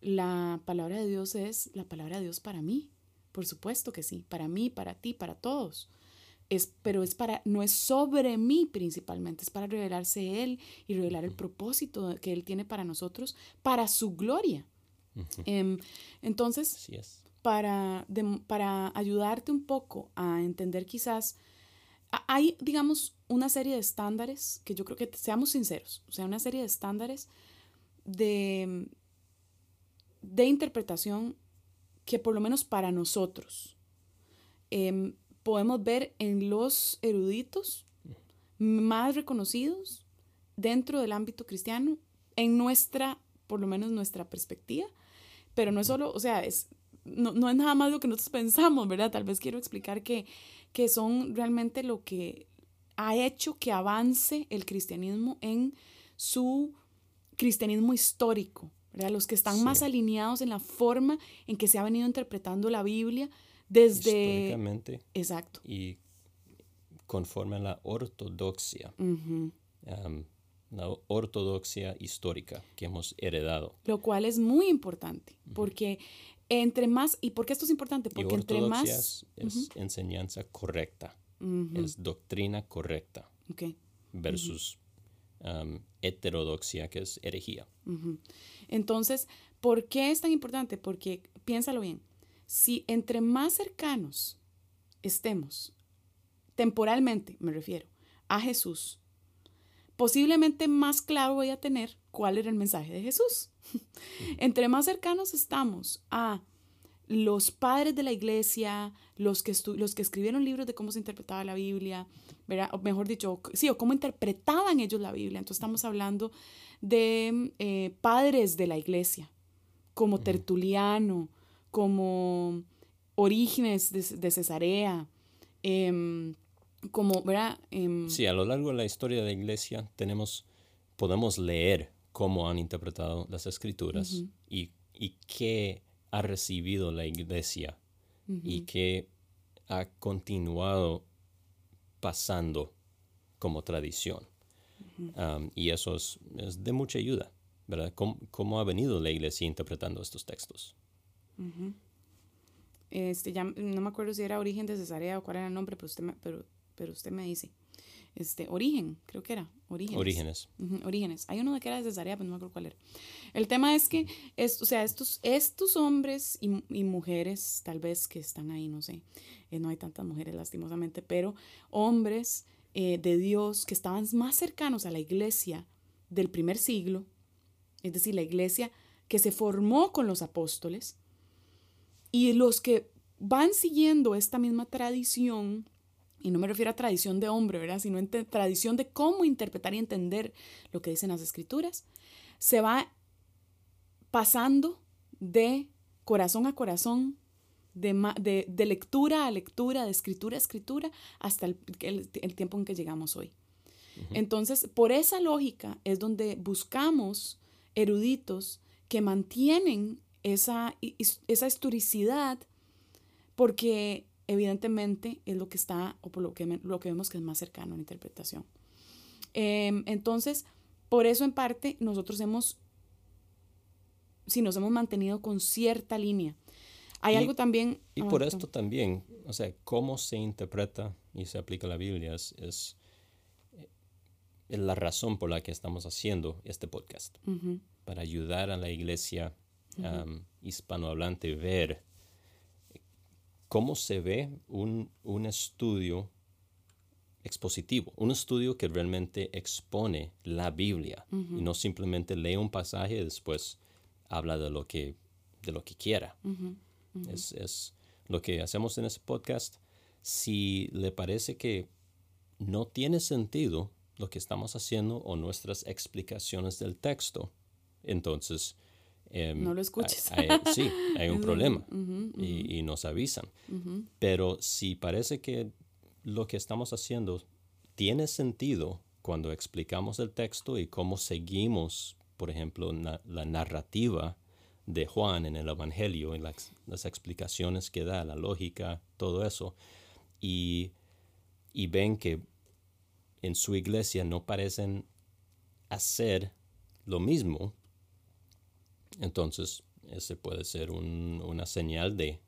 [0.00, 2.90] la palabra de Dios es la palabra de Dios para mí.
[3.32, 5.88] Por supuesto que sí, para mí, para ti, para todos
[6.82, 11.32] pero es para, no es sobre mí principalmente, es para revelarse Él y revelar el
[11.32, 14.66] propósito que Él tiene para nosotros, para su gloria.
[15.44, 15.78] Em,
[16.22, 16.88] entonces,
[17.44, 18.06] para,
[18.46, 21.36] para ayudarte un poco a entender quizás,
[22.26, 26.38] hay, digamos, una serie de estándares que yo creo que, seamos sinceros, o sea, una
[26.38, 27.28] serie de estándares
[28.06, 28.88] de,
[30.22, 31.36] de interpretación
[32.06, 33.76] que por lo menos para nosotros,
[34.70, 37.84] eh, podemos ver en los eruditos
[38.56, 40.06] más reconocidos
[40.56, 41.98] dentro del ámbito cristiano,
[42.36, 44.86] en nuestra, por lo menos nuestra perspectiva,
[45.54, 46.68] pero no es solo, o sea, es,
[47.04, 49.10] no, no es nada más lo que nosotros pensamos, ¿verdad?
[49.10, 50.26] Tal vez quiero explicar que,
[50.72, 52.46] que son realmente lo que
[52.96, 55.74] ha hecho que avance el cristianismo en
[56.16, 56.74] su
[57.36, 59.10] cristianismo histórico, ¿verdad?
[59.10, 62.82] Los que están más alineados en la forma en que se ha venido interpretando la
[62.82, 63.28] Biblia
[63.68, 64.10] desde...
[64.10, 65.00] Históricamente.
[65.14, 65.60] Exacto.
[65.64, 65.98] Y
[67.06, 68.94] conforme a la ortodoxia.
[70.70, 73.76] la ortodoxia histórica que hemos heredado.
[73.84, 75.98] Lo cual es muy importante, porque
[76.62, 78.10] entre más, ¿y por qué esto es importante?
[78.10, 79.26] Porque entre más...
[79.36, 81.16] Es, enseñanza correcta,
[81.74, 83.76] es doctrina correcta, okay.
[84.12, 84.78] versus
[86.02, 87.68] heterodoxia, que es herejía.
[88.68, 89.28] Entonces,
[89.60, 90.78] ¿por qué es tan importante?
[90.78, 92.02] Porque, piénsalo bien,
[92.46, 94.38] si entre más cercanos
[95.02, 95.72] estemos,
[96.54, 97.86] temporalmente me refiero,
[98.28, 99.00] a Jesús,
[99.96, 103.50] posiblemente más claro voy a tener cuál era el mensaje de Jesús.
[104.38, 106.42] entre más cercanos estamos a
[107.06, 111.44] los padres de la iglesia, los que, los que escribieron libros de cómo se interpretaba
[111.44, 112.06] la Biblia,
[112.72, 115.38] o mejor dicho, sí, o cómo interpretaban ellos la Biblia.
[115.38, 116.32] Entonces estamos hablando
[116.80, 119.30] de eh, padres de la iglesia,
[119.92, 121.28] como Tertuliano,
[121.70, 122.62] como
[123.16, 125.06] Orígenes de, Cesarea,
[125.62, 126.34] em,
[126.90, 127.58] como, ¿verdad?
[127.70, 130.44] Em, sí, a lo largo de la historia de la iglesia tenemos,
[130.96, 134.70] podemos leer cómo han interpretado las escrituras y,
[135.26, 137.76] qué ha recibido la iglesia
[138.28, 139.08] y qué
[139.68, 141.04] ha continuado
[142.00, 142.72] pasando
[143.38, 144.28] como tradición.
[145.54, 146.18] y eso es,
[146.62, 147.32] de mucha ayuda,
[147.66, 147.92] ¿verdad?
[147.94, 150.76] ¿Cómo, ha venido la iglesia interpretando estos textos?
[152.90, 155.74] Este, ya no me acuerdo si era Origen de Cesarea o cuál era el nombre,
[155.74, 156.44] pero usted me, pero,
[156.74, 157.50] pero usted me dice.
[158.14, 159.50] Este, Origen, creo que era.
[159.68, 159.98] Orígenes.
[159.98, 160.48] Orígenes.
[160.84, 161.24] Orígenes.
[161.28, 162.76] Hay uno de que era de Cesarea, pero no me acuerdo cuál era.
[163.32, 164.06] El tema es que,
[164.36, 168.82] es, o sea, estos, estos hombres y, y, mujeres, tal vez que están ahí, no
[168.82, 169.00] sé,
[169.50, 171.34] eh, no hay tantas mujeres lastimosamente, pero
[171.70, 175.66] hombres eh, de Dios que estaban más cercanos a la iglesia
[176.10, 177.04] del primer siglo,
[177.82, 178.70] es decir, la iglesia
[179.08, 180.96] que se formó con los apóstoles,
[182.10, 185.68] y los que van siguiendo esta misma tradición,
[186.24, 187.78] y no me refiero a tradición de hombre, ¿verdad?
[187.78, 190.32] Sino en tradición de cómo interpretar y entender
[190.72, 191.84] lo que dicen las escrituras,
[192.38, 192.90] se va
[194.10, 194.80] pasando
[195.20, 195.68] de
[196.04, 197.18] corazón a corazón,
[197.74, 202.74] de, de, lectura a lectura, de escritura a escritura, hasta el, el, tiempo en que
[202.74, 203.30] llegamos hoy.
[204.10, 207.38] Entonces, por esa lógica es donde buscamos
[207.74, 210.74] eruditos que mantienen esa,
[211.28, 212.38] esa historicidad
[213.36, 217.24] porque evidentemente es lo que está o por lo que, lo que vemos que es
[217.24, 218.44] más cercano a la interpretación.
[219.32, 220.46] Em, entonces,
[220.88, 222.58] por eso en parte nosotros hemos,
[224.26, 226.34] si nos hemos mantenido con cierta línea.
[227.00, 227.80] Hay algo también...
[227.94, 232.14] Y ah, por esto también, o sea, cómo se interpreta y se aplica la Biblia
[232.14, 232.76] es, es,
[234.48, 237.18] la razón por la que estamos haciendo este podcast,
[237.84, 239.34] para ayudar a la iglesia
[240.42, 241.82] hispanohablante a ver
[243.54, 246.10] cómo se ve un, un estudio
[247.22, 253.04] expositivo, un estudio que realmente expone la Biblia y no simplemente lee un pasaje y
[253.04, 253.60] después
[254.08, 254.96] habla de lo que,
[255.42, 256.16] de lo que quiera.
[257.08, 257.74] Es, es,
[258.08, 259.58] lo que hacemos en este podcast.
[260.02, 261.68] Si le parece que
[262.40, 267.30] no tiene sentido lo que estamos haciendo o nuestras explicaciones del texto,
[267.84, 268.56] entonces...
[269.16, 270.10] Em, no lo escuches.
[270.52, 271.64] sí, hay un problema
[272.18, 273.26] y, y, nos avisan.
[274.00, 275.52] Pero si parece que
[276.02, 277.22] lo que estamos haciendo
[277.76, 284.16] tiene sentido cuando explicamos el texto y cómo seguimos, por ejemplo, la narrativa
[284.66, 289.54] de Juan en el Evangelio, y las, las, explicaciones que da, la lógica, todo eso,
[290.20, 290.72] y,
[291.52, 292.20] y ven que
[293.22, 294.86] en su iglesia no parecen
[295.68, 296.32] hacer
[296.84, 297.52] lo mismo,
[299.00, 302.20] entonces ese puede ser un, una señal de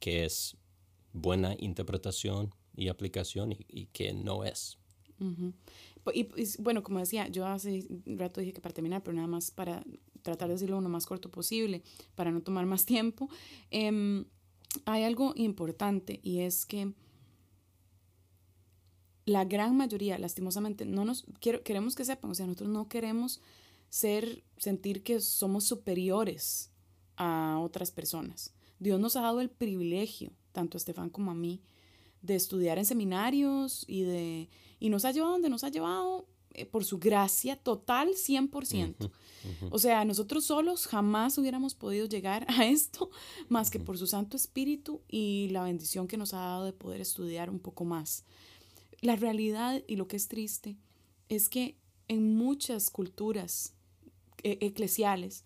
[0.00, 0.56] que es
[1.12, 4.78] buena interpretación y aplicación y, que no es.
[6.12, 9.84] y, bueno, como decía, yo hace rato dije que para terminar, pero nada más para
[10.22, 11.82] tratar de decirlo lo más corto posible,
[12.14, 13.28] para no tomar más tiempo,
[13.70, 14.24] em,
[14.84, 16.92] hay algo importante y es que
[19.26, 23.40] la gran mayoría, lastimosamente, no nos quiero, queremos que sepan, o sea, nosotros no queremos
[23.94, 26.72] ser, sentir que somos superiores
[27.16, 28.52] a otras personas.
[28.80, 31.60] Dios nos ha dado el privilegio tanto a Estefan como a mí,
[32.20, 34.48] de estudiar en seminarios y, de,
[34.80, 39.12] y nos ha llevado donde nos ha llevado eh, por su gracia total 100%.
[39.70, 43.10] O sea, nosotros solos jamás hubiéramos podido llegar a esto
[43.48, 47.00] más que por su Santo Espíritu y la bendición que nos ha dado de poder
[47.00, 48.24] estudiar un poco más.
[49.02, 50.78] La realidad y lo que es triste
[51.28, 51.78] es que
[52.08, 53.73] en muchas culturas
[54.44, 55.44] e, eclesiales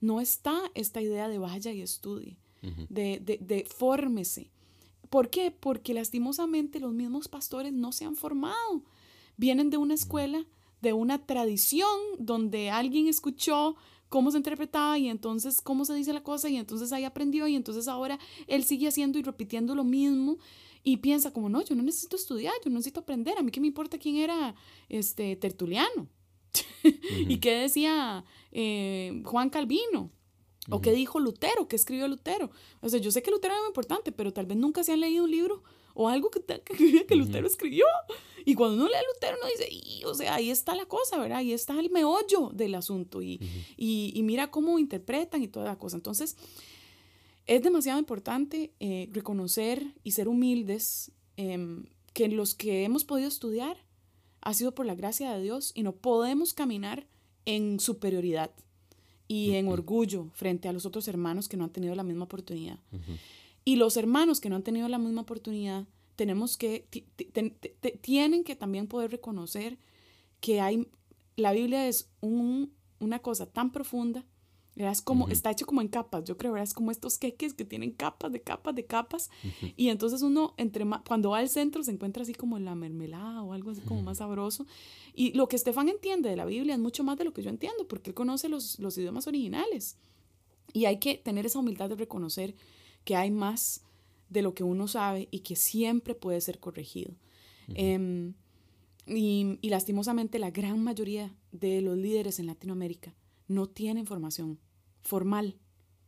[0.00, 2.36] no está esta idea de vaya y estudie
[2.90, 4.50] de, de, de fórmese.
[5.08, 5.50] ¿Por qué?
[5.50, 8.84] Porque lastimosamente los mismos pastores no se han formado.
[9.38, 10.44] Vienen de una escuela,
[10.82, 13.76] de una tradición donde alguien escuchó
[14.10, 17.56] cómo se interpretaba y entonces cómo se dice la cosa y entonces ahí aprendió y
[17.56, 20.36] entonces ahora él sigue haciendo y repitiendo lo mismo
[20.82, 23.60] y piensa como, no, yo no necesito estudiar, yo no necesito aprender, a mí qué
[23.60, 24.54] me importa quién era
[24.88, 26.08] este Tertuliano
[27.28, 30.10] y qué decía eh, Juan Calvino.
[30.68, 31.66] ¿O qué dijo Lutero?
[31.66, 32.50] ¿Qué escribió Lutero?
[32.80, 35.00] O sea, yo sé que Lutero era muy importante, pero tal vez nunca se han
[35.00, 37.86] leído un libro o algo que, que, que Lutero escribió.
[38.44, 41.18] Y cuando uno lee a Lutero, uno dice, y, o sea, ahí está la cosa,
[41.18, 41.38] ¿verdad?
[41.38, 43.22] Ahí está el meollo del asunto.
[43.22, 43.40] Y,
[43.76, 45.96] y, y, mira cómo interpretan y toda la cosa.
[45.96, 46.36] Entonces,
[47.46, 51.82] es demasiado importante eh, reconocer y ser humildes eh,
[52.12, 53.76] que los que hemos podido estudiar
[54.40, 57.06] ha sido por la gracia de Dios y no podemos caminar
[57.46, 58.50] en superioridad
[59.28, 62.78] y en orgullo frente a los otros hermanos que no han tenido la misma oportunidad.
[63.64, 66.86] Y los hermanos que no han tenido la misma oportunidad, tenemos que,
[68.00, 69.78] tienen que también poder reconocer
[70.40, 70.88] que hay,
[71.36, 74.24] la Biblia es un, una cosa tan profunda
[74.76, 77.90] es como, está hecho como en capas, yo creo, es como estos queques que tienen
[77.90, 79.30] capas de capas de capas.
[79.76, 83.52] Y entonces uno, entre cuando va al centro, se encuentra así como la mermelada o
[83.52, 84.66] algo así como más sabroso.
[85.14, 87.50] Y lo que Estefan entiende de la Biblia es mucho más de lo que yo
[87.50, 89.96] entiendo, porque él conoce los, los idiomas originales.
[90.72, 92.54] Y hay que tener esa humildad de reconocer
[93.04, 93.82] que hay más
[94.28, 97.12] de lo que uno sabe y que siempre puede ser corregido.
[97.74, 98.34] Em,
[99.06, 103.14] y, y lastimosamente la gran mayoría de los líderes en Latinoamérica
[103.50, 104.60] no tienen formación
[105.02, 105.58] formal,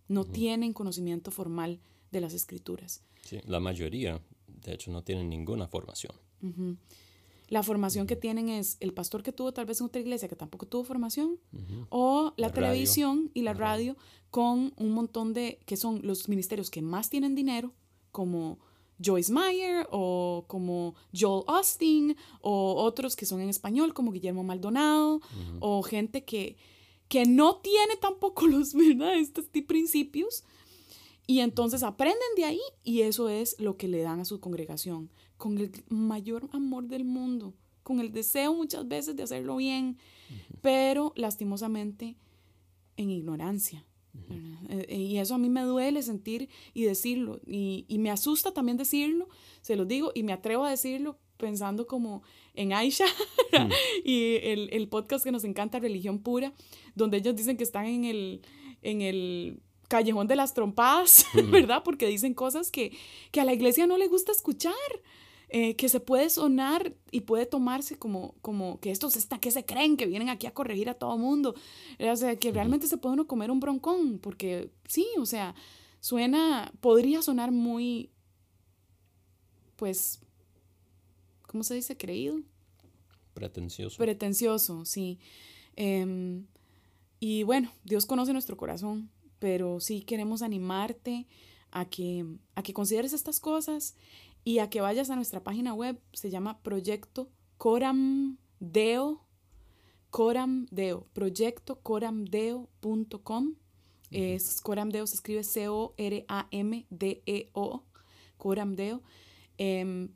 [0.06, 1.80] no tienen conocimiento formal
[2.12, 3.02] de las escrituras.
[3.22, 6.14] Sí, la mayoría, de hecho, no tienen ninguna formación.
[7.48, 10.36] La formación que tienen es el pastor que tuvo tal vez en otra iglesia que
[10.36, 11.38] tampoco tuvo formación,
[11.88, 13.96] o la, televisión y la radio
[14.30, 17.72] con un montón de, que son los ministerios que más tienen dinero,
[18.12, 18.60] como
[19.04, 25.20] Joyce Meyer o como Joel Austin, o otros que son en español como Guillermo Maldonado,
[25.58, 26.56] o gente que,
[27.12, 29.18] que no tiene tampoco los, ¿verdad?
[29.18, 30.44] Estos principios.
[31.26, 35.10] Y entonces aprenden de ahí y eso es lo que le dan a su congregación,
[35.36, 37.52] con el mayor amor del mundo.
[37.82, 39.98] con el deseo muchas veces de hacerlo bien,
[40.62, 42.16] pero lastimosamente
[42.96, 43.84] en ignorancia.
[44.68, 47.40] Eh, eh, y eso a mí me duele sentir y decirlo.
[47.46, 49.28] Y, y, me asusta también decirlo,
[49.60, 52.22] se los digo, y me atrevo a decirlo pensando como
[52.54, 53.04] en Aisha
[54.04, 56.52] y el, el, podcast que nos encanta, Religión Pura,
[56.94, 58.42] donde ellos dicen que están en el,
[58.80, 61.82] en el callejón de las trompadas, ¿verdad?
[61.84, 62.96] Porque dicen cosas que,
[63.32, 64.72] que a la iglesia no le gusta escuchar.
[65.54, 69.66] Eh, que se puede sonar y puede tomarse como, como que estos están, que se
[69.66, 71.54] creen que vienen aquí a corregir a todo mundo.
[72.10, 75.54] O sea, que realmente se puede uno comer un broncón, porque sí, o sea,
[76.00, 78.08] suena, podría sonar muy,
[79.76, 80.22] pues,
[81.52, 81.96] ¿cómo se dice?
[81.96, 82.40] Creído.
[83.34, 83.98] Pretencioso.
[83.98, 85.20] Pretencioso, sí.
[85.76, 86.46] Em,
[87.20, 91.28] y bueno, Dios conoce nuestro corazón, pero sí queremos animarte
[91.70, 93.94] a que, a que consideres estas cosas
[94.44, 99.20] y a que vayas a nuestra página web, se llama Proyecto Coramdeo,
[100.10, 103.54] Coramdeo, proyecto coramdeo.com.
[104.10, 106.02] Es Coramdeo se escribe C-O-R-A-M-D-E-O,
[108.36, 109.02] coramdeo.com
[109.58, 110.08] em,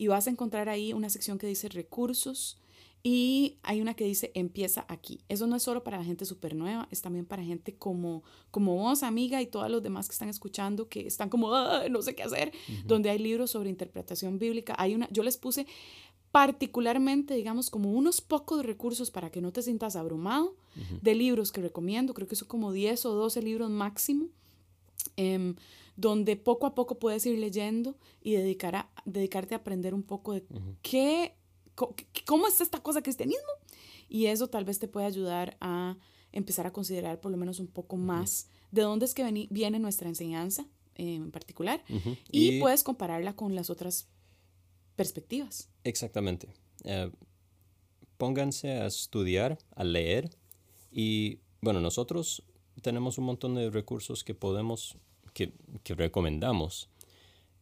[0.00, 2.56] y vas a encontrar ahí una sección que dice recursos
[3.02, 5.20] y hay una que dice empieza aquí.
[5.28, 8.76] Eso no es solo para la gente súper nueva, es también para gente como, como
[8.76, 11.50] vos, amiga, y todos los demás que están escuchando, que están como,
[11.90, 12.50] no sé qué hacer,
[12.86, 14.74] donde hay libros sobre interpretación bíblica.
[14.78, 15.66] Hay una, yo les puse
[16.32, 20.56] particularmente, digamos, como unos pocos recursos para que no te sientas abrumado
[21.02, 24.28] de libros que recomiendo, creo que son como 10 o 12 libros máximo.
[25.16, 25.56] Em,
[26.00, 30.32] donde poco a poco puedes ir leyendo y dedicar a, dedicarte a aprender un poco
[30.32, 30.44] de
[30.82, 31.36] qué
[32.26, 33.48] ¿cómo es esta cosa cristianismo?
[34.08, 35.96] Y eso tal vez te puede ayudar a
[36.32, 40.08] empezar a considerar por lo menos un poco más de dónde es que viene nuestra
[40.08, 41.82] enseñanza en particular
[42.30, 44.08] y, puedes compararla con las otras
[44.96, 45.70] perspectivas.
[45.84, 46.52] Exactamente.
[46.84, 47.10] Eh,
[48.16, 50.30] pónganse a estudiar, a leer
[50.92, 52.42] y bueno, nosotros
[52.82, 54.96] tenemos un montón de recursos que podemos,
[55.40, 56.90] que, que recomendamos,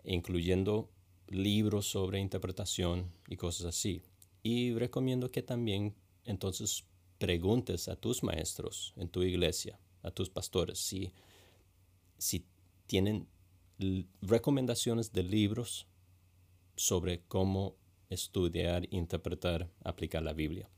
[0.02, 0.90] incluyendo
[1.28, 4.02] libros sobre interpretación y cosas así.
[4.42, 6.84] Y recomiendo que también entonces
[7.18, 11.12] preguntes a tus maestros en tu iglesia, a tus pastores, si,
[12.16, 12.44] si
[12.88, 13.28] tienen
[14.22, 15.86] recomendaciones de libros
[16.74, 17.76] sobre cómo
[18.10, 20.68] estudiar, interpretar, aplicar la Biblia.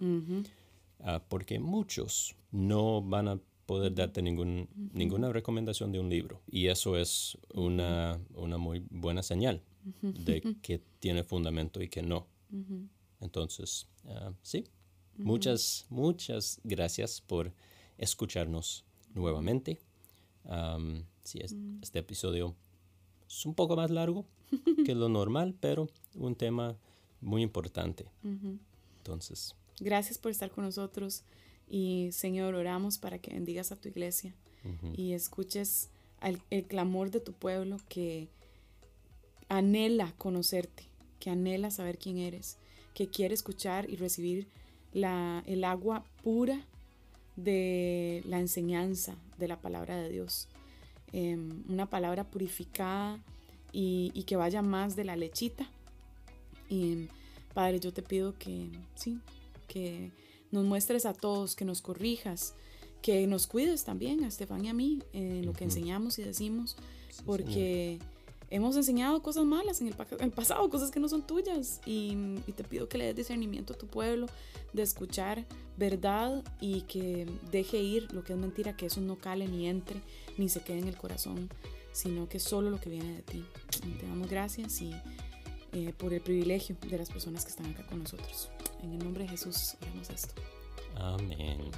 [0.98, 3.40] Ah, porque muchos no van a
[3.70, 6.42] poder darte ningún, ninguna recomendación de un libro.
[6.50, 9.62] Y eso es una, una muy buena señal
[10.02, 12.26] de que tiene fundamento y que no.
[13.20, 14.64] Entonces, ah, sí,
[15.16, 17.52] muchas, muchas gracias por
[17.96, 19.78] escucharnos nuevamente.
[21.22, 21.78] sí, mm.
[21.80, 22.56] este episodio
[23.28, 24.26] es un poco más largo
[24.84, 26.76] que lo normal, pero un tema
[27.20, 28.10] muy importante.
[28.96, 29.54] Entonces.
[29.78, 31.22] Gracias por estar con nosotros
[31.70, 34.34] y Señor, oramos para que bendigas a tu iglesia
[34.94, 35.88] y escuches
[36.50, 38.28] el clamor de tu pueblo que
[39.48, 40.84] anhela conocerte,
[41.18, 42.58] que anhela saber quién eres,
[42.94, 44.48] que quiere escuchar y recibir
[44.92, 46.66] la, el agua pura
[47.36, 50.48] de la enseñanza de la palabra de Dios.
[51.12, 53.18] Em, una palabra purificada
[53.72, 55.68] y, y, que vaya más de la lechita.
[56.68, 57.08] Y
[57.54, 59.18] Padre, yo te pido que sí,
[59.66, 60.12] que
[60.50, 62.54] nos muestres a todos, que nos corrijas,
[63.02, 66.76] que nos cuides también a Estefan y a mí en lo que enseñamos y decimos,
[67.24, 67.98] porque
[68.50, 69.94] hemos enseñado cosas malas en el,
[70.32, 71.80] pasado, cosas que no son tuyas.
[71.86, 72.16] Y,
[72.56, 74.26] te pido que le des discernimiento a tu pueblo
[74.72, 75.46] de escuchar
[75.76, 80.00] verdad y que deje ir lo que es mentira, que eso no cale ni entre
[80.36, 81.48] ni se quede en el corazón,
[81.92, 83.44] sino que solo lo que viene de ti.
[83.98, 84.92] te damos gracias y
[85.72, 88.50] eh, por el privilegio de las personas que están acá con nosotros.
[88.82, 90.34] En el nombre de Jesús oramos esto.
[90.96, 91.70] Amén.